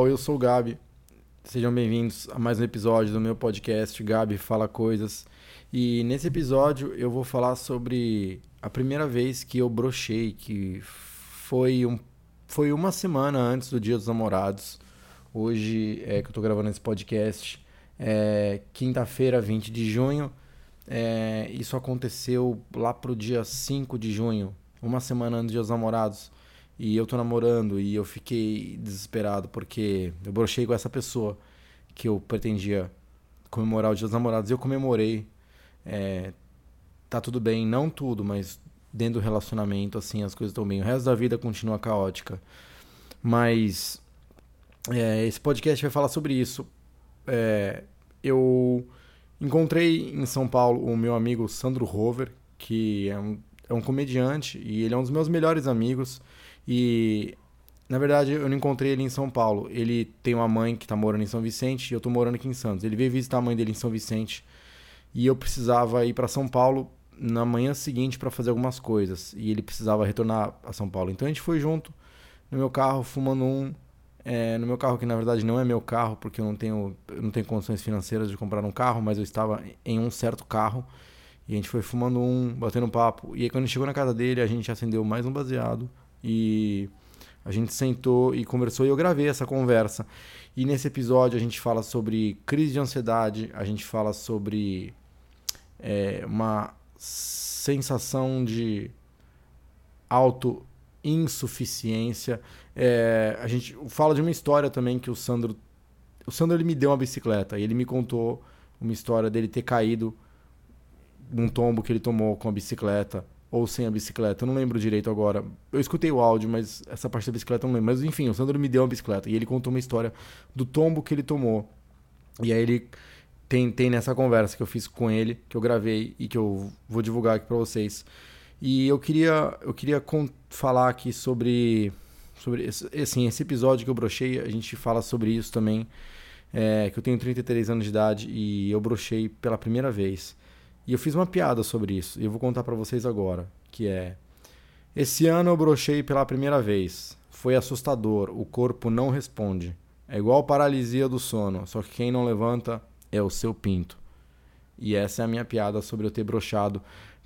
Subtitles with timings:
[0.00, 0.78] Olá, eu sou o Gabi.
[1.44, 5.26] Sejam bem-vindos a mais um episódio do meu podcast Gabi Fala Coisas.
[5.70, 11.84] E nesse episódio eu vou falar sobre a primeira vez que eu brochei, que foi,
[11.84, 11.98] um,
[12.46, 14.80] foi uma semana antes do Dia dos Namorados.
[15.34, 17.62] Hoje é que eu tô gravando esse podcast,
[17.98, 20.32] é quinta-feira, 20 de junho.
[20.88, 25.68] É, isso aconteceu lá pro dia 5 de junho, uma semana antes do Dia dos
[25.68, 26.32] Namorados
[26.82, 31.36] e eu tô namorando e eu fiquei desesperado porque eu brochei com essa pessoa
[31.94, 32.90] que eu pretendia
[33.50, 35.26] comemorar o Dia dos Namorados e eu comemorei.
[35.84, 36.32] É,
[37.10, 38.58] tá tudo bem, não tudo, mas
[38.90, 40.80] dentro do relacionamento, assim, as coisas estão bem.
[40.80, 42.40] O resto da vida continua caótica.
[43.22, 44.00] Mas
[44.88, 46.66] é, esse podcast vai falar sobre isso.
[47.26, 47.84] É,
[48.22, 48.88] eu
[49.38, 54.58] encontrei em São Paulo o meu amigo Sandro Rover, que é um, é um comediante
[54.64, 56.22] e ele é um dos meus melhores amigos.
[56.66, 57.36] E
[57.88, 59.68] na verdade eu não encontrei ele em São Paulo.
[59.70, 62.48] Ele tem uma mãe que está morando em São Vicente e eu estou morando aqui
[62.48, 62.84] em Santos.
[62.84, 64.44] Ele veio visitar a mãe dele em São Vicente
[65.14, 69.50] e eu precisava ir para São Paulo na manhã seguinte para fazer algumas coisas e
[69.50, 71.10] ele precisava retornar a São Paulo.
[71.10, 71.92] Então a gente foi junto
[72.50, 73.74] no meu carro fumando um
[74.24, 76.96] é, no meu carro que na verdade não é meu carro porque eu não tenho
[77.08, 80.44] eu não tenho condições financeiras de comprar um carro, mas eu estava em um certo
[80.44, 80.84] carro
[81.48, 83.36] e a gente foi fumando um, batendo papo.
[83.36, 85.90] E aí quando a gente chegou na casa dele, a gente acendeu mais um baseado
[86.22, 86.88] e
[87.44, 90.06] a gente sentou e conversou e eu gravei essa conversa.
[90.56, 94.92] E nesse episódio a gente fala sobre crise de ansiedade, a gente fala sobre
[95.78, 98.90] é, uma sensação de
[100.08, 100.64] auto
[101.02, 102.40] insuficiência.
[102.76, 105.56] É, a gente fala de uma história também que o Sandro
[106.26, 108.42] o Sandro ele me deu uma bicicleta e ele me contou
[108.80, 110.16] uma história dele ter caído
[111.30, 114.78] num tombo que ele tomou com a bicicleta ou sem a bicicleta, eu não lembro
[114.78, 115.44] direito agora.
[115.72, 117.92] Eu escutei o áudio, mas essa parte da bicicleta eu não lembro.
[117.92, 120.12] Mas enfim, o Sandro me deu uma bicicleta e ele contou uma história
[120.54, 121.68] do tombo que ele tomou.
[122.42, 122.88] E aí ele
[123.48, 126.72] tem, tem nessa conversa que eu fiz com ele, que eu gravei e que eu
[126.88, 128.04] vou divulgar aqui para vocês.
[128.62, 130.02] E eu queria, eu queria
[130.48, 131.92] falar aqui sobre,
[132.38, 135.86] sobre esse, assim, esse episódio que eu brochei, a gente fala sobre isso também.
[136.52, 140.36] É, que eu tenho 33 anos de idade e eu brochei pela primeira vez.
[140.86, 143.86] E eu fiz uma piada sobre isso e eu vou contar para vocês agora, que
[143.86, 144.16] é
[144.94, 147.16] Esse ano eu brochei pela primeira vez.
[147.30, 149.76] Foi assustador, o corpo não responde.
[150.08, 152.82] É igual paralisia do sono, só que quem não levanta
[153.12, 153.96] é o seu pinto.
[154.78, 156.82] E essa é a minha piada sobre eu ter brochado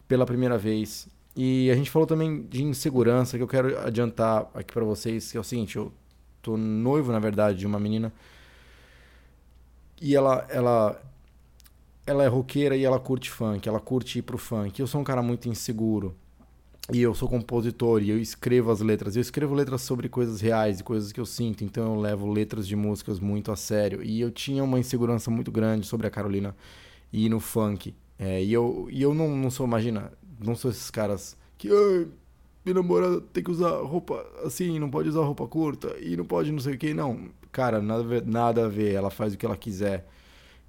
[0.06, 1.08] pela primeira vez.
[1.34, 5.38] E a gente falou também de insegurança, que eu quero adiantar aqui para vocês, que
[5.38, 5.92] é o seguinte, eu
[6.42, 8.12] tô noivo, na verdade, de uma menina
[10.00, 11.00] e ela ela
[12.06, 14.78] ela é roqueira e ela curte funk, ela curte ir pro funk.
[14.78, 16.14] Eu sou um cara muito inseguro.
[16.92, 19.16] E eu sou compositor e eu escrevo as letras.
[19.16, 22.68] Eu escrevo letras sobre coisas reais e coisas que eu sinto, então eu levo letras
[22.68, 24.02] de músicas muito a sério.
[24.02, 26.54] E eu tinha uma insegurança muito grande sobre a Carolina
[27.10, 27.94] ir no funk.
[28.18, 31.68] É, e eu, e eu não, não sou, imagina, não sou esses caras que.
[32.64, 36.52] minha namorada tem que usar roupa assim, não pode usar roupa curta e não pode
[36.52, 36.92] não sei o que.
[36.92, 38.92] Não, cara, nada nada a ver.
[38.92, 40.06] Ela faz o que ela quiser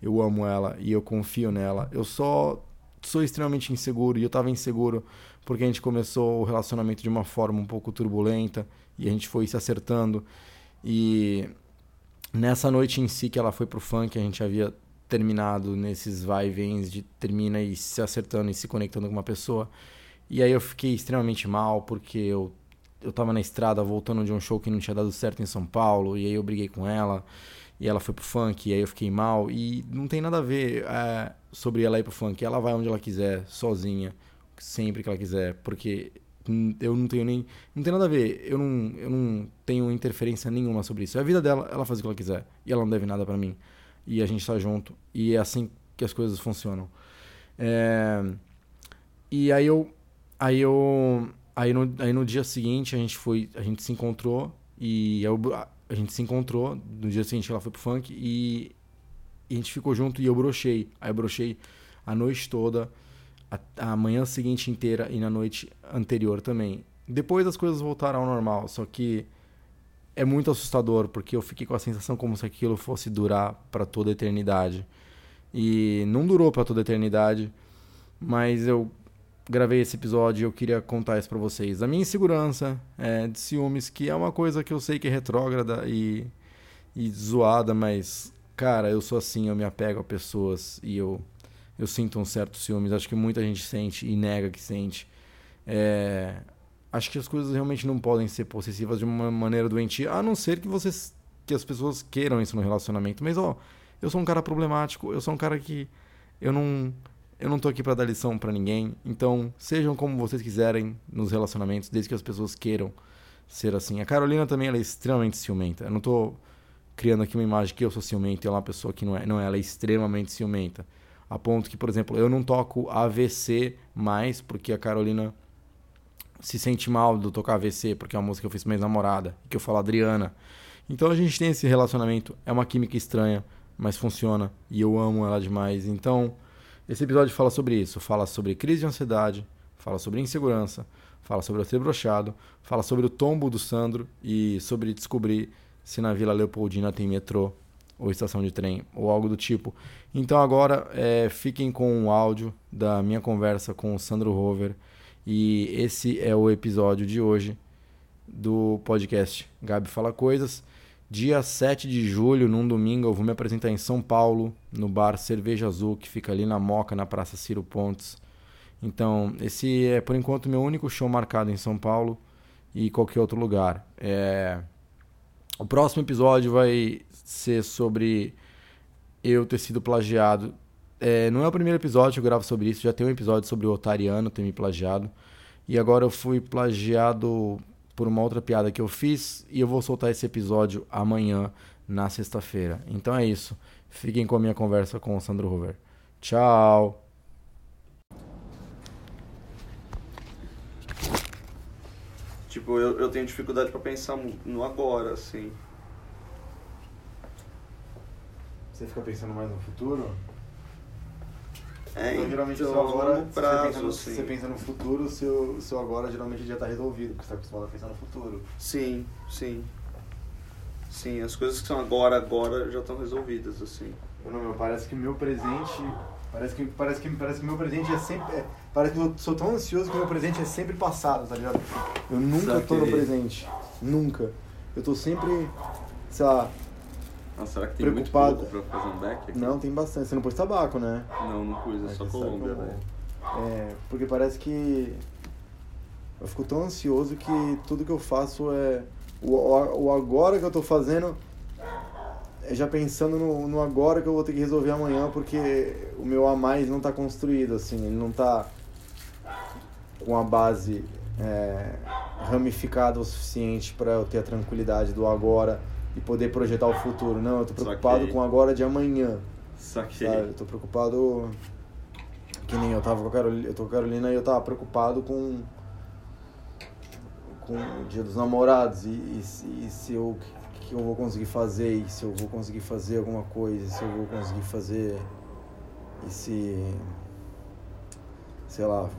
[0.05, 1.89] eu amo ela e eu confio nela.
[1.91, 2.63] Eu só
[3.01, 5.03] sou extremamente inseguro e eu estava inseguro
[5.43, 8.67] porque a gente começou o relacionamento de uma forma um pouco turbulenta
[8.99, 10.23] e a gente foi se acertando.
[10.83, 11.49] E
[12.31, 14.71] nessa noite em si que ela foi pro funk, a gente havia
[15.09, 19.23] terminado nesses vai e vens de termina e se acertando e se conectando com uma
[19.23, 19.69] pessoa.
[20.29, 22.51] E aí eu fiquei extremamente mal porque eu
[23.05, 25.65] eu tava na estrada voltando de um show que não tinha dado certo em São
[25.65, 27.23] Paulo e aí eu briguei com ela
[27.79, 29.51] e ela foi pro funk, e aí eu fiquei mal.
[29.51, 32.43] E não tem nada a ver é, sobre ela ir pro funk.
[32.43, 34.15] Ela vai onde ela quiser, sozinha,
[34.57, 36.11] sempre que ela quiser, porque
[36.79, 37.45] eu não tenho nem.
[37.73, 38.41] Não tem nada a ver.
[38.45, 41.17] Eu não, eu não tenho interferência nenhuma sobre isso.
[41.17, 42.45] É a vida dela, ela faz o que ela quiser.
[42.65, 43.55] E ela não deve nada para mim.
[44.07, 44.95] E a gente tá junto.
[45.13, 46.89] E é assim que as coisas funcionam.
[47.57, 48.23] É...
[49.31, 49.91] E aí eu.
[50.39, 51.29] Aí eu.
[51.55, 53.49] Aí no, aí no dia seguinte a gente foi.
[53.55, 54.51] A gente se encontrou.
[54.77, 55.39] E eu,
[55.89, 58.75] a gente se encontrou, no dia seguinte ela foi pro funk e,
[59.49, 60.89] e a gente ficou junto e eu brochei.
[60.99, 61.57] Aí eu brochei
[62.05, 62.89] a noite toda,
[63.49, 63.59] a,
[63.91, 66.83] a manhã seguinte inteira e na noite anterior também.
[67.07, 69.25] Depois as coisas voltaram ao normal, só que
[70.15, 73.85] é muito assustador porque eu fiquei com a sensação como se aquilo fosse durar para
[73.85, 74.85] toda a eternidade.
[75.53, 77.51] E não durou para toda a eternidade,
[78.19, 78.91] mas eu
[79.49, 81.81] gravei esse episódio eu queria contar isso para vocês.
[81.81, 85.11] A minha insegurança é, de ciúmes, que é uma coisa que eu sei que é
[85.11, 86.27] retrógrada e,
[86.95, 91.21] e zoada, mas, cara, eu sou assim, eu me apego a pessoas e eu,
[91.77, 92.91] eu sinto um certo ciúmes.
[92.91, 95.07] Acho que muita gente sente e nega que sente.
[95.67, 96.37] É,
[96.91, 100.35] acho que as coisas realmente não podem ser possessivas de uma maneira doentia, a não
[100.35, 100.89] ser que você
[101.45, 103.23] que as pessoas queiram isso no relacionamento.
[103.23, 103.55] Mas, ó,
[104.01, 105.87] eu sou um cara problemático, eu sou um cara que
[106.41, 106.91] eu não
[107.39, 108.95] eu não tô aqui para dar lição para ninguém.
[109.03, 112.93] Então, sejam como vocês quiserem nos relacionamentos, desde que as pessoas queiram
[113.47, 114.01] ser assim.
[114.01, 115.85] A Carolina também ela é extremamente ciumenta.
[115.85, 116.33] Eu não tô
[116.95, 119.17] criando aqui uma imagem que eu sou ciumento e ela é uma pessoa que não
[119.17, 120.85] é, não ela é extremamente ciumenta.
[121.29, 125.33] A ponto que, por exemplo, eu não toco AVC mais porque a Carolina
[126.39, 128.69] se sente mal de eu tocar AVC, porque é uma música que eu fiz com
[128.69, 130.33] minha namorada, que eu falo Adriana.
[130.87, 133.43] Então a gente tem esse relacionamento, é uma química estranha,
[133.77, 135.87] mas funciona e eu amo ela demais.
[135.87, 136.35] Então,
[136.87, 139.45] esse episódio fala sobre isso, fala sobre crise de ansiedade,
[139.75, 140.85] fala sobre insegurança,
[141.21, 145.49] fala sobre eu ser brochado, fala sobre o tombo do Sandro e sobre descobrir
[145.83, 147.51] se na Vila Leopoldina tem metrô
[147.97, 149.73] ou estação de trem ou algo do tipo.
[150.13, 154.75] Então agora é, fiquem com o áudio da minha conversa com o Sandro Rover
[155.25, 157.57] e esse é o episódio de hoje
[158.27, 160.63] do podcast Gabi Fala Coisas.
[161.09, 165.17] Dia 7 de julho, num domingo, eu vou me apresentar em São Paulo, no bar
[165.17, 168.17] Cerveja Azul, que fica ali na Moca, na Praça Ciro Pontes.
[168.81, 172.17] Então, esse é por enquanto meu único show marcado em São Paulo
[172.73, 173.87] e qualquer outro lugar.
[173.97, 174.59] É...
[175.59, 178.33] O próximo episódio vai ser sobre
[179.23, 180.55] eu ter sido plagiado.
[180.99, 183.47] É, não é o primeiro episódio que eu gravo sobre isso, já tem um episódio
[183.47, 185.09] sobre o Otariano ter me plagiado.
[185.67, 187.59] E agora eu fui plagiado
[187.95, 191.51] por uma outra piada que eu fiz e eu vou soltar esse episódio amanhã,
[191.87, 192.83] na sexta-feira.
[192.87, 193.57] Então é isso.
[193.89, 195.77] Fiquem com a minha conversa com o Sandro Hoover.
[196.19, 197.01] Tchau!
[202.49, 205.51] Tipo, eu, eu tenho dificuldade para pensar no agora, assim.
[208.71, 210.15] Você fica pensando mais no futuro?
[211.95, 214.15] É, então, geralmente então, o seu agora, prazo, você, pensa no, assim.
[214.15, 217.35] você pensa no futuro, o seu, seu agora geralmente já está resolvido, porque você está
[217.35, 218.41] acostumado a pensar no futuro.
[218.59, 219.63] Sim, sim.
[220.89, 223.93] Sim, as coisas que são agora, agora já estão resolvidas, assim.
[224.25, 225.83] Não, meu, parece que meu presente.
[226.31, 228.35] Parece que parece que parece que meu presente é sempre.
[228.35, 231.61] É, parece que eu sou tão ansioso que meu presente é sempre passado, tá ligado?
[232.11, 233.47] Eu nunca tô no presente.
[233.81, 234.31] Nunca.
[234.75, 235.47] Eu tô sempre,
[236.09, 236.49] sei lá,
[237.37, 238.35] Nossa, será que tem Preocupado.
[238.37, 239.37] muito pouco pra fazer um back aqui?
[239.39, 240.07] não, tem bastante.
[240.07, 241.03] Você não pôs tabaco, né?
[241.21, 242.79] Não, não pus, é só Aqui Colômbia, tá com- velho.
[243.47, 244.95] É, porque parece que
[246.21, 248.83] eu fico tão ansioso que tudo que eu faço é
[249.21, 251.15] o, o o agora que eu tô fazendo
[252.43, 256.05] é já pensando no, no agora que eu vou ter que resolver amanhã, porque o
[256.05, 258.45] meu a mais não tá construído, assim, ele não tá
[260.05, 260.85] com a base
[261.19, 261.73] é,
[262.19, 265.59] ramificada o suficiente para eu ter a tranquilidade do agora
[265.95, 267.21] e poder projetar o futuro.
[267.21, 268.13] Não, eu tô preocupado Saquei.
[268.13, 269.19] com agora de amanhã.
[269.57, 270.07] Saquei.
[270.07, 270.27] Sabe?
[270.27, 271.29] Eu tô preocupado.
[272.47, 275.01] Que nem eu tava com a Carolina, eu tô com Carolina e eu tava preocupado
[275.01, 275.39] com.
[277.41, 280.17] com o dia dos namorados e, e, se- e se eu.
[280.61, 283.83] que eu vou conseguir fazer, e se eu vou conseguir fazer alguma coisa, e se
[283.83, 284.99] eu vou conseguir fazer.
[286.07, 286.73] E se.
[288.47, 288.89] sei lá.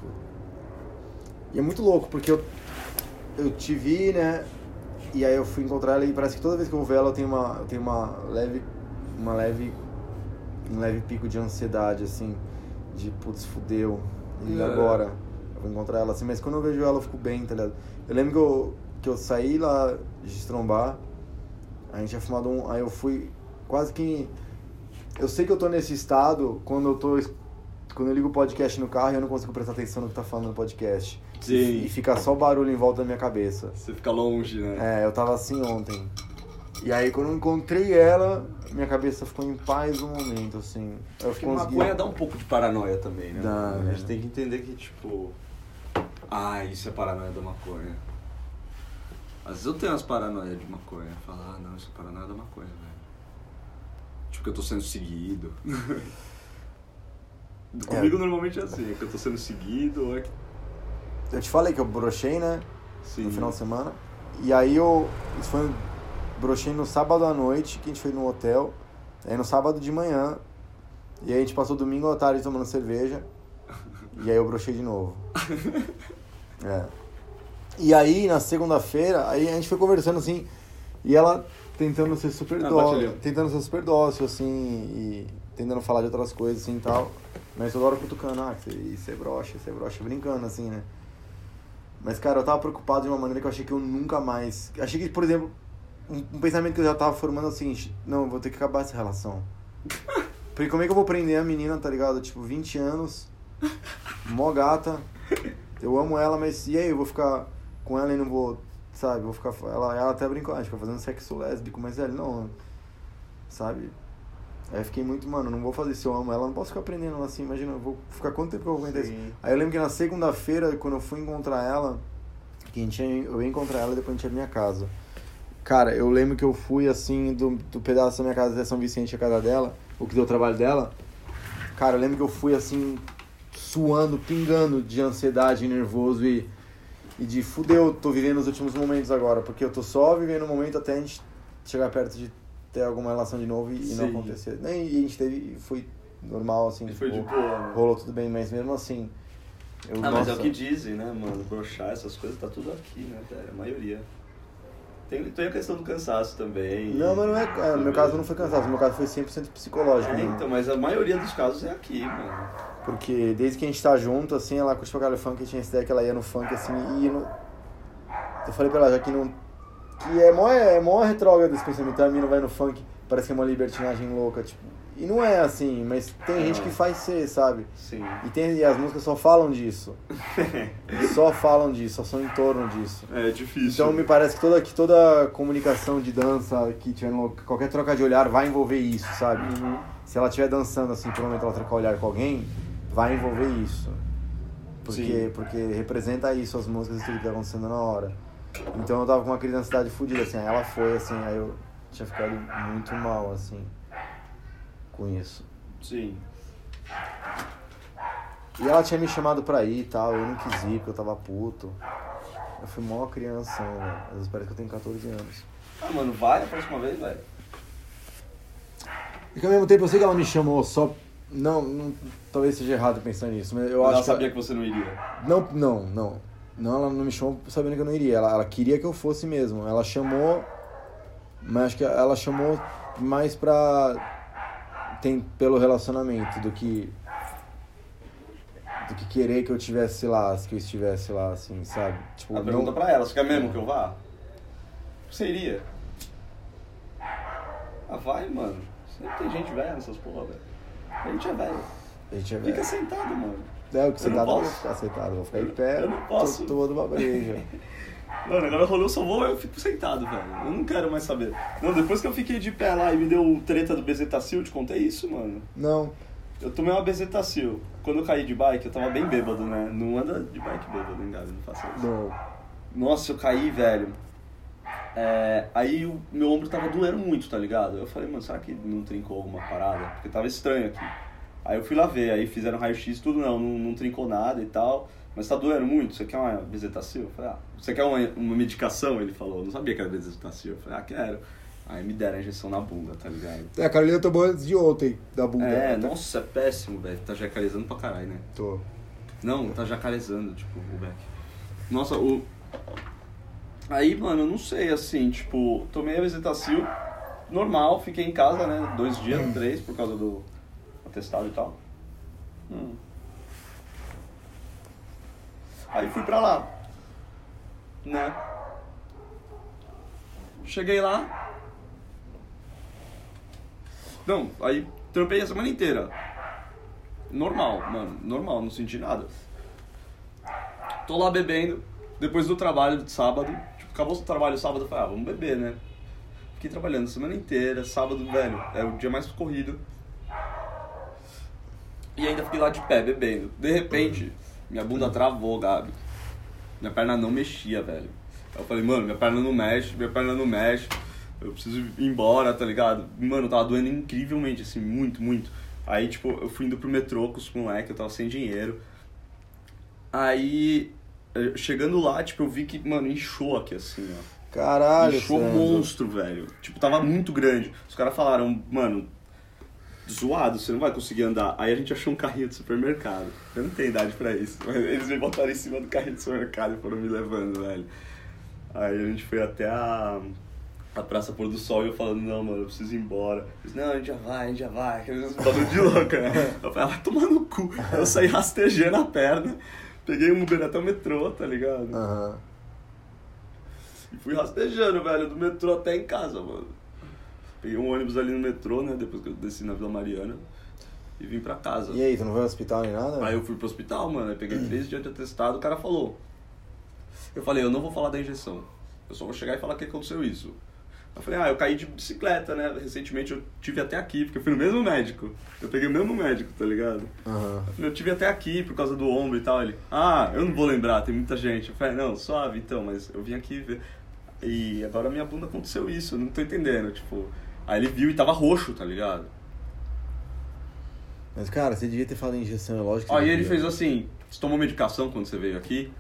[1.53, 2.43] E é muito louco, porque eu.
[3.39, 4.45] eu te vi, né?
[5.15, 6.97] E aí eu fui encontrar ela e parece que toda vez que eu vou ver
[6.97, 8.63] ela eu tenho uma, eu tenho uma leve.
[9.19, 9.73] uma leve
[10.71, 12.37] um leve pico de ansiedade, assim,
[12.97, 14.01] de putz, fudeu.
[14.47, 14.65] E É.
[14.65, 15.13] agora?
[15.55, 17.73] Eu vou encontrar ela assim, mas quando eu vejo ela eu fico bem, tá ligado?
[18.09, 20.99] Eu lembro que eu, que eu saí lá de Estrombar,
[21.93, 22.69] a gente tinha fumado um.
[22.71, 23.31] Aí eu fui
[23.69, 24.29] quase que.
[25.19, 27.19] Eu sei que eu tô nesse estado quando eu tô.
[27.95, 30.15] Quando eu ligo o podcast no carro e eu não consigo prestar atenção no que
[30.15, 31.23] tá falando no podcast.
[31.41, 31.85] Sim.
[31.85, 33.73] E fica só barulho em volta da minha cabeça.
[33.75, 35.01] Você fica longe, né?
[35.01, 36.09] É, eu tava assim ontem.
[36.83, 40.99] E aí quando eu encontrei ela, minha cabeça ficou em paz um momento, assim.
[41.21, 41.77] Eu Porque consegui.
[41.77, 43.41] maconha dá um pouco de paranoia também, né?
[43.43, 43.95] Dá, a né?
[43.95, 45.33] gente tem que entender que, tipo...
[46.31, 47.97] Ah, isso é paranoia da maconha.
[49.45, 51.13] Às vezes eu tenho umas paranoias de maconha.
[51.25, 52.97] Falar, ah, não, isso é paranoia da maconha, velho.
[54.31, 55.53] Tipo, que eu tô sendo seguido.
[57.87, 60.31] Comigo normalmente é assim, é que eu tô sendo seguido ou é que...
[61.33, 62.61] Eu te falei que eu brochei, né?
[63.03, 63.25] Sim.
[63.25, 63.93] No final de semana.
[64.43, 65.09] E aí eu.
[65.41, 65.71] Isso foi.
[66.41, 68.73] Brochei no sábado à noite, que a gente foi no hotel.
[69.27, 70.39] Aí no sábado de manhã.
[71.23, 73.23] E aí a gente passou domingo à tarde tomando cerveja.
[74.25, 75.15] E aí eu brochei de novo.
[76.65, 76.85] É.
[77.79, 80.47] E aí na segunda-feira, aí a gente foi conversando assim.
[81.05, 81.45] E ela
[81.77, 83.13] tentando ser super Ah, dócil.
[83.21, 84.47] Tentando ser super dócil, assim.
[84.47, 87.11] E tentando falar de outras coisas assim e tal.
[87.59, 90.83] Mas toda hora cutucando, ah, você, isso é brocha, isso é brocha, brincando assim, né?
[92.07, 94.71] Mas, cara, eu tava preocupado de uma maneira que eu achei que eu nunca mais.
[94.79, 95.51] Achei que, por exemplo,
[96.09, 98.49] um, um pensamento que eu já tava formando é o seguinte: não, eu vou ter
[98.49, 99.43] que acabar essa relação.
[100.55, 102.21] Porque como é que eu vou prender a menina, tá ligado?
[102.21, 103.27] Tipo, 20 anos,
[104.27, 105.01] mó gata,
[105.83, 106.91] eu amo ela, mas e aí?
[106.91, 107.49] Eu vou ficar
[107.85, 108.57] com ela e não vou
[108.93, 109.53] sabe, vou ficar.
[109.65, 112.49] Ela, ela até brincou, a gente fica fazendo sexo lésbico, mas velho, não.
[113.49, 113.91] Sabe?
[114.73, 116.81] Aí eu fiquei muito, mano, não vou fazer se eu amo ela, não posso ficar
[116.81, 119.13] aprendendo assim, imagina, eu vou ficar quanto tempo que eu vou aguentar isso?
[119.43, 122.01] Aí eu lembro que na segunda-feira, quando eu fui encontrar ela,
[122.73, 124.89] que a gente eu ia encontrar ela e depois a gente ia pra minha casa.
[125.63, 128.79] Cara, eu lembro que eu fui assim, do, do pedaço da minha casa até São
[128.79, 130.93] Vicente, a casa dela, o que deu o trabalho dela.
[131.77, 132.99] Cara, eu lembro que eu fui assim,
[133.53, 136.49] suando, pingando de ansiedade, nervoso e,
[137.19, 140.49] e de fudeu, tô vivendo os últimos momentos agora, porque eu tô só vivendo o
[140.49, 141.21] momento até a gente
[141.65, 142.33] chegar perto de
[142.77, 144.59] ter alguma relação de novo e, e não acontecer.
[144.61, 145.87] Nem, e a gente teve, e foi
[146.23, 147.73] normal, assim, E foi de tipo, boa, né?
[147.75, 149.09] rolou tudo bem, mas mesmo assim.
[149.89, 151.43] Eu, Ah, mas é nossa, o que dizem, né, mano?
[151.45, 153.49] Broxar, essas coisas, tá tudo aqui, né, velho?
[153.51, 154.01] A maioria.
[155.09, 156.93] Tem, tem a questão do cansaço também.
[156.95, 157.71] Não, mas não é.
[157.73, 160.13] é, no meu caso não foi cansaço, no meu caso foi 100% psicológico.
[160.13, 160.35] É, mesmo.
[160.35, 162.49] então, mas a maioria dos casos é aqui, mano.
[162.85, 165.71] Porque desde que a gente tá junto, assim, ela curte pra caralho funk, tinha essa
[165.71, 167.27] ideia que ela ia no funk, assim, e no...
[168.47, 169.33] Eu falei pra ela, já que não...
[169.99, 173.33] Que é mó, é mó retrógrado esse pensamento, a mina vai no funk, parece que
[173.33, 174.61] é uma libertinagem louca, tipo...
[174.99, 177.67] E não é assim, mas tem gente que faz ser, sabe?
[177.75, 178.03] Sim.
[178.25, 179.95] E, tem, e as músicas só falam disso.
[181.15, 183.05] só falam disso, só são em torno disso.
[183.13, 183.85] É difícil.
[183.85, 187.95] Então me parece que toda, que toda comunicação de dança, que tiver no- qualquer troca
[187.95, 189.43] de olhar vai envolver isso, sabe?
[189.61, 189.79] Uhum.
[190.07, 192.47] Se ela estiver dançando assim, um momento ela trocar olhar com alguém,
[192.91, 193.91] vai envolver isso.
[194.83, 195.31] Porque, Sim.
[195.35, 198.13] porque representa isso, as músicas e tudo que tá acontecendo na hora.
[198.77, 201.37] Então eu tava com uma crise de ansiedade fodida, assim, aí ela foi, assim, aí
[201.37, 201.55] eu
[201.93, 202.33] tinha ficado
[202.71, 203.65] muito mal, assim,
[204.93, 205.45] com isso.
[205.83, 206.17] Sim.
[208.59, 210.95] E ela tinha me chamado pra ir e tal, eu não quis ir porque eu
[210.95, 211.73] tava puto.
[212.61, 213.97] Eu fui mó crianção, velho.
[214.09, 215.45] Às vezes parece que eu tenho 14 anos.
[215.83, 217.21] Ah, mano, vai a próxima vez, velho.
[219.35, 220.95] E que ao mesmo tempo eu sei que ela me chamou só.
[221.31, 221.93] Não, não
[222.33, 224.35] talvez seja errado pensar nisso, mas eu Ela acho sabia que.
[224.35, 224.99] que você não iria.
[225.27, 226.21] Não, não, não.
[226.59, 228.17] Não, ela não me chamou sabendo que eu não iria.
[228.17, 229.67] Ela, ela queria que eu fosse mesmo.
[229.67, 230.45] Ela chamou.
[231.43, 232.59] Mas acho que ela chamou
[232.99, 234.99] mais pra.
[235.03, 236.93] Tem, pelo relacionamento do que.
[238.89, 241.99] Do que querer que eu tivesse lá, que eu estivesse lá, assim, sabe?
[242.17, 243.95] Tipo, A pergunta pra ela, você quer mesmo que eu vá?
[245.11, 245.61] Você iria?
[247.89, 248.61] Ah, vai, mano.
[248.97, 250.41] Sempre tem gente velha nessas porra, velho.
[250.91, 251.61] A gente é velho.
[252.11, 252.65] A gente é Fica velho.
[252.65, 253.39] sentado, mano.
[253.77, 255.91] É, o que você não dá, não vou ficar aceitado, vou ficar em pé, Eu
[255.91, 256.43] não posso.
[256.45, 257.37] tô tomando uma breja.
[258.29, 260.25] Mano, agora rolou, eu só vou, eu fico sentado, velho.
[260.47, 261.33] Eu não quero mais saber.
[261.63, 264.45] Não, depois que eu fiquei de pé lá e me deu treta do Bezetacil, eu
[264.45, 265.41] te contei isso, mano.
[265.55, 265.93] Não,
[266.43, 267.61] Eu tomei uma Bezetacil.
[267.85, 269.71] Quando eu caí de bike, eu tava bem bêbado, né?
[269.73, 271.31] Não anda de bike bêbado, hein, Gabi?
[271.33, 271.87] Não faça isso.
[271.87, 272.11] não.
[272.75, 273.93] Nossa, eu caí, velho.
[274.97, 277.77] É, aí o meu ombro tava doendo muito, tá ligado?
[277.79, 279.85] Eu falei, mano, será que não trincou alguma parada?
[279.95, 280.85] Porque tava estranho aqui.
[281.47, 284.47] Aí eu fui lá ver, aí fizeram raio-x tudo, não, não, não trincou nada e
[284.47, 284.89] tal.
[285.15, 287.03] Mas tá doendo muito, você quer uma bezetacil?
[287.05, 289.01] Eu falei, ah, você quer uma, uma medicação?
[289.01, 290.53] Ele falou, eu não sabia que era bezetacil.
[290.53, 291.19] Eu falei, ah, quero.
[291.69, 293.45] Aí me deram a injeção na bunda, tá ligado?
[293.59, 295.47] É, a Carolina tomou antes de ontem, da bunda.
[295.47, 296.99] É, Tá- nossa, é péssimo, velho.
[297.05, 298.19] Tá jacarezando pra caralho, né?
[298.35, 298.61] Tô.
[299.23, 300.93] Não, tá jacarezando, tipo, o Beck.
[301.71, 302.23] Nossa, o.
[303.69, 306.65] Aí, mano, eu não sei, assim, tipo, tomei a Bezetacil,
[307.31, 308.75] normal, fiquei em casa, né?
[308.77, 310.23] Dois dias, três, por causa do
[310.97, 311.55] atestado e tal.
[312.51, 312.75] Hum.
[315.69, 316.49] Aí fui pra lá,
[317.85, 318.15] né?
[320.45, 321.33] Cheguei lá.
[324.07, 325.91] Não, aí trampei a semana inteira.
[327.11, 329.07] Normal, mano, normal, não senti nada.
[330.87, 331.63] Tô lá bebendo,
[332.01, 333.27] depois do trabalho de sábado,
[333.59, 335.57] tipo, acabou o trabalho sábado, falei, ah, vamos beber, né?
[336.35, 339.59] Fiquei trabalhando a semana inteira, sábado, velho, é o dia mais corrido.
[341.97, 343.31] E ainda fiquei lá de pé, bebendo.
[343.39, 344.13] De repente,
[344.51, 345.71] minha bunda travou, Gabi.
[346.61, 347.89] Minha perna não mexia, velho.
[348.39, 350.69] Eu falei, mano, minha perna não mexe, minha perna não mexe.
[351.21, 352.87] Eu preciso ir embora, tá ligado?
[352.99, 355.31] Mano, tava doendo incrivelmente, assim, muito, muito.
[355.67, 358.61] Aí, tipo, eu fui indo pro metrô com os moleques, eu tava sem dinheiro.
[359.93, 360.73] Aí,
[361.15, 364.17] eh, chegando lá, tipo, eu vi que, mano, inchou aqui, assim, ó.
[364.31, 365.35] Caralho, Inchou Sandro.
[365.35, 366.27] monstro, velho.
[366.43, 367.51] Tipo, tava muito grande.
[367.67, 368.87] Os caras falaram, mano,
[369.91, 371.35] zoado, você não vai conseguir andar.
[371.39, 373.07] Aí a gente achou um carrinho de supermercado.
[373.35, 374.39] Eu não tenho idade pra isso.
[374.45, 377.65] Mas eles me botaram em cima do carrinho de supermercado e foram me levando, velho.
[378.55, 380.01] Aí a gente foi até a,
[380.75, 383.27] a Praça Pôr do Sol e eu falando, não, mano, eu preciso ir embora.
[383.45, 384.81] Eles, não, a gente já vai, a gente já vai.
[384.81, 386.13] Aqueles bagulho de louca, né?
[386.43, 387.51] Eu falei, ah, vai tomar no cu.
[387.73, 389.37] Aí eu saí rastejando a perna,
[389.85, 391.75] peguei um Uber até o metrô, tá ligado?
[391.75, 392.19] Aham.
[393.93, 396.56] E fui rastejando, velho, do metrô até em casa, mano.
[397.47, 398.75] Peguei um ônibus ali no metrô, né?
[398.77, 400.17] Depois que eu desci na Vila Mariana.
[400.99, 401.73] E vim pra casa.
[401.75, 403.07] E aí, tu não vai ao hospital nem nada?
[403.07, 404.11] Aí eu fui pro hospital, mano.
[404.11, 405.39] Aí peguei três dias de atestado.
[405.39, 405.97] O cara falou.
[407.15, 408.43] Eu falei, eu não vou falar da injeção.
[408.89, 410.35] Eu só vou chegar e falar que aconteceu isso.
[410.97, 412.53] Eu falei, ah, eu caí de bicicleta, né?
[412.61, 415.15] Recentemente eu tive até aqui, porque eu fui no mesmo médico.
[415.41, 416.83] Eu peguei o mesmo médico, tá ligado?
[417.55, 419.41] Falei, eu tive até aqui por causa do ombro e tal.
[419.41, 421.51] Ele, ah, eu não vou lembrar, tem muita gente.
[421.51, 423.61] Eu falei, não, suave então, mas eu vim aqui ver.
[424.21, 427.07] E agora minha bunda aconteceu isso, eu não tô entendendo, tipo.
[427.47, 429.07] Aí ele viu e tava roxo, tá ligado?
[431.15, 433.89] Mas, cara, você devia ter falado em injeção, é lógico que Aí ele fez assim,
[434.11, 435.73] você tomou medicação quando você veio aqui?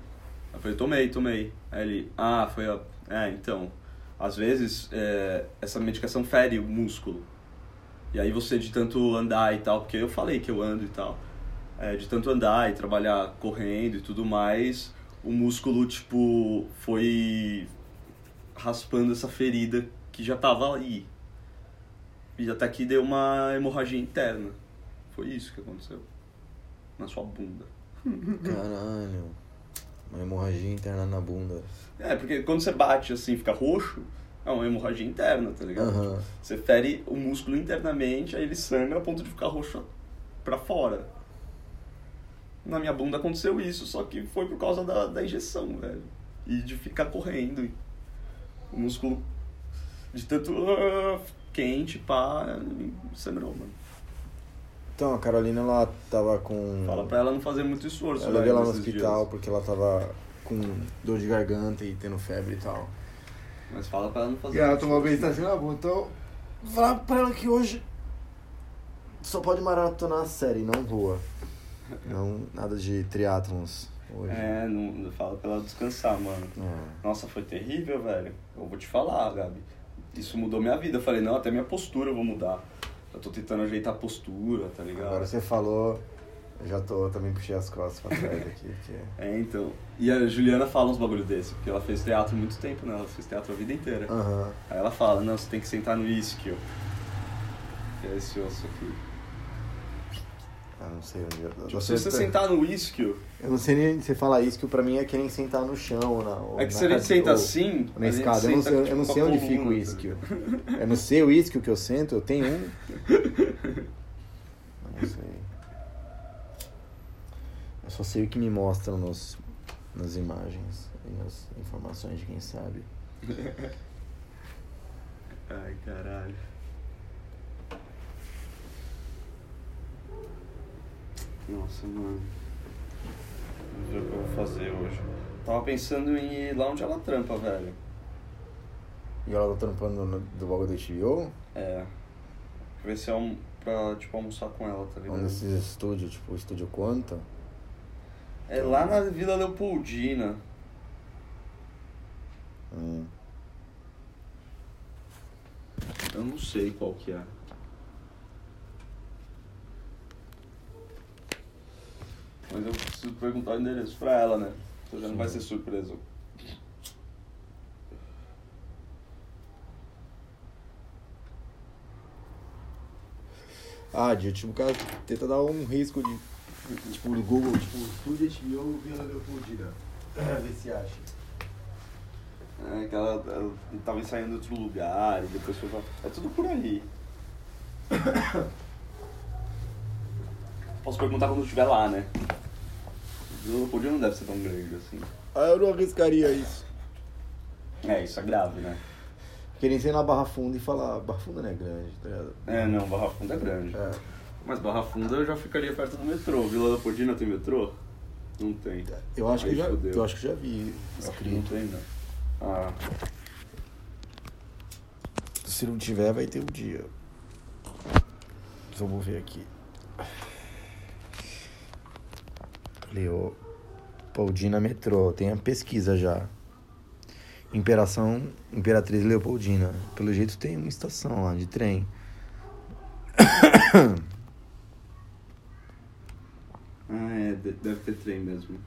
[0.53, 1.53] Eu falei, tomei, tomei.
[1.71, 2.79] Aí ele, ah, foi a...
[3.11, 3.71] É, então,
[4.19, 7.23] às vezes é, essa medicação fere o músculo.
[8.15, 10.89] E aí você de tanto andar e tal, porque eu falei que eu ando e
[10.89, 11.19] tal,
[11.79, 17.69] é, de tanto andar e trabalhar correndo e tudo mais, o músculo, tipo, foi
[18.55, 21.05] raspando essa ferida que já tava aí.
[22.39, 24.51] E até que deu uma hemorragia interna.
[25.13, 26.01] Foi isso que aconteceu.
[26.99, 27.65] Na sua bunda.
[28.45, 29.31] Caralho.
[30.13, 31.63] Uma hemorragia interna na bunda.
[31.99, 34.03] É, porque quando você bate assim, fica roxo,
[34.45, 35.89] é uma hemorragia interna, tá ligado?
[35.89, 36.23] Aham.
[36.43, 39.83] Você fere o músculo internamente, aí ele sangra a ponto de ficar roxo
[40.45, 41.09] pra fora.
[42.65, 46.03] Na minha bunda aconteceu isso, só que foi por causa da, da injeção, velho.
[46.47, 47.69] E de ficar correndo.
[48.73, 49.23] O músculo
[50.13, 51.21] de tanto ah,
[51.57, 52.59] quente, pá,
[53.15, 53.71] sangrou, mano.
[54.95, 56.85] Então, a Carolina, ela tava com...
[56.87, 59.29] Fala pra ela não fazer muito esforço, Eu velho, levei ela no hospital dias.
[59.31, 60.11] porque ela tava
[60.45, 60.61] com
[61.03, 62.89] dor de garganta e tendo febre e tal.
[63.73, 66.09] Mas fala pra ela não fazer E ela tomou assim, ah, bom, então...
[66.63, 67.83] Vou falar pra ela que hoje
[69.23, 71.19] só pode maratonar a série, não voa.
[72.05, 74.33] Não, nada de triatlons hoje.
[74.33, 76.45] É, não, não fala pra ela descansar, mano.
[76.59, 77.07] É.
[77.07, 78.35] Nossa, foi terrível, velho.
[78.57, 79.63] Eu vou te falar, Gabi.
[80.21, 80.99] Isso mudou minha vida.
[80.99, 82.63] Eu falei, não, até minha postura eu vou mudar.
[83.13, 85.07] Eu tô tentando ajeitar a postura, tá ligado?
[85.07, 85.99] Agora você falou,
[86.61, 88.93] eu já tô, também puxei as costas pra trás aqui, porque...
[89.19, 89.73] É, então.
[89.99, 92.95] E a Juliana fala uns bagulho desse, porque ela fez teatro muito tempo, né?
[92.95, 94.07] Ela fez teatro a vida inteira.
[94.11, 94.53] Aham.
[94.71, 96.57] Aí ela fala, não, você tem que sentar no isquio.
[98.01, 98.93] Que é esse osso aqui.
[100.79, 101.51] Ah, não sei onde eu...
[101.51, 104.13] Tipo, eu se você sentar no isquio, Eu não sei nem se
[104.43, 106.85] isso, que pra mim é que nem sentar no chão, na, ou é que se
[106.85, 107.89] a gente senta ou assim...
[107.97, 110.19] Na escada, eu não sei, eu tipo, não sei onde fica o tá isquio.
[110.23, 110.81] ligado?
[110.81, 112.71] Eu não sei o isquio que eu sento, eu tenho um.
[113.09, 113.87] Eu
[115.01, 115.37] não sei.
[117.85, 119.39] Eu só sei o que me mostram nos,
[119.95, 122.83] nas imagens e nas informações de quem sabe.
[125.49, 126.35] Ai, caralho.
[131.49, 132.21] Nossa, mano.
[133.75, 135.01] Vamos ver o que eu vou fazer hoje.
[135.45, 137.73] Tava pensando em ir lá onde ela trampa, velho.
[139.27, 141.31] E ela tá trampando no, do bagulho do HBO?
[141.55, 141.85] É.
[142.85, 143.37] Ver se é um.
[143.63, 145.23] pra, tipo, almoçar com ela, tá Um ligado?
[145.23, 147.19] desses estúdios, tipo o estúdio Quanta.
[148.49, 150.37] É lá na Vila Leopoldina.
[152.73, 153.05] Hum.
[156.15, 157.21] Eu não sei qual que é.
[162.57, 164.51] Mas eu preciso perguntar o endereço pra ela, né?
[164.87, 165.93] Então já não vai ser surpresa.
[173.93, 174.73] Ah, de tipo, o cara
[175.07, 176.19] tenta dar um risco de.
[176.93, 179.71] Tipo, no Google, tipo, estúdio HBO Vila Leopoldina.
[180.15, 180.97] Vê se acha.
[182.73, 183.53] É, que ela, ela
[183.85, 185.81] tava ensaiando em outro lugar e depois foi pra...
[186.05, 186.83] É tudo por ali.
[190.83, 192.07] Posso perguntar quando eu estiver lá, né?
[193.47, 195.01] Vila Leopoldina não deve ser tão grande assim.
[195.35, 196.67] Ah, eu não arriscaria isso.
[197.87, 198.77] É, isso é grave, né?
[199.61, 202.35] Querem ser na Barra Funda e falar, Barra Funda não é grande, tá ligado?
[202.47, 203.77] É, não, Barra Funda é grande.
[203.77, 203.91] É.
[204.45, 206.43] Mas Barra Funda eu já ficaria perto do metrô.
[206.49, 207.73] Vila Leopoldina tem metrô?
[208.41, 208.85] Não tem.
[209.17, 209.93] Eu acho, Aí que já, fudeu.
[209.93, 211.49] eu acho que já vi Acho que não escrito.
[211.55, 211.81] tem, né?
[212.41, 212.73] Ah,
[215.45, 216.85] Se não tiver, vai ter um dia.
[218.75, 219.47] Só vou ver aqui.
[222.93, 226.27] Leopoldina Metrô, tem a pesquisa já.
[227.53, 228.23] Imperação
[228.53, 229.73] Imperatriz Leopoldina.
[229.95, 231.87] Pelo jeito tem uma estação lá de trem.
[236.89, 238.59] ah é, de- deve ter trem mesmo.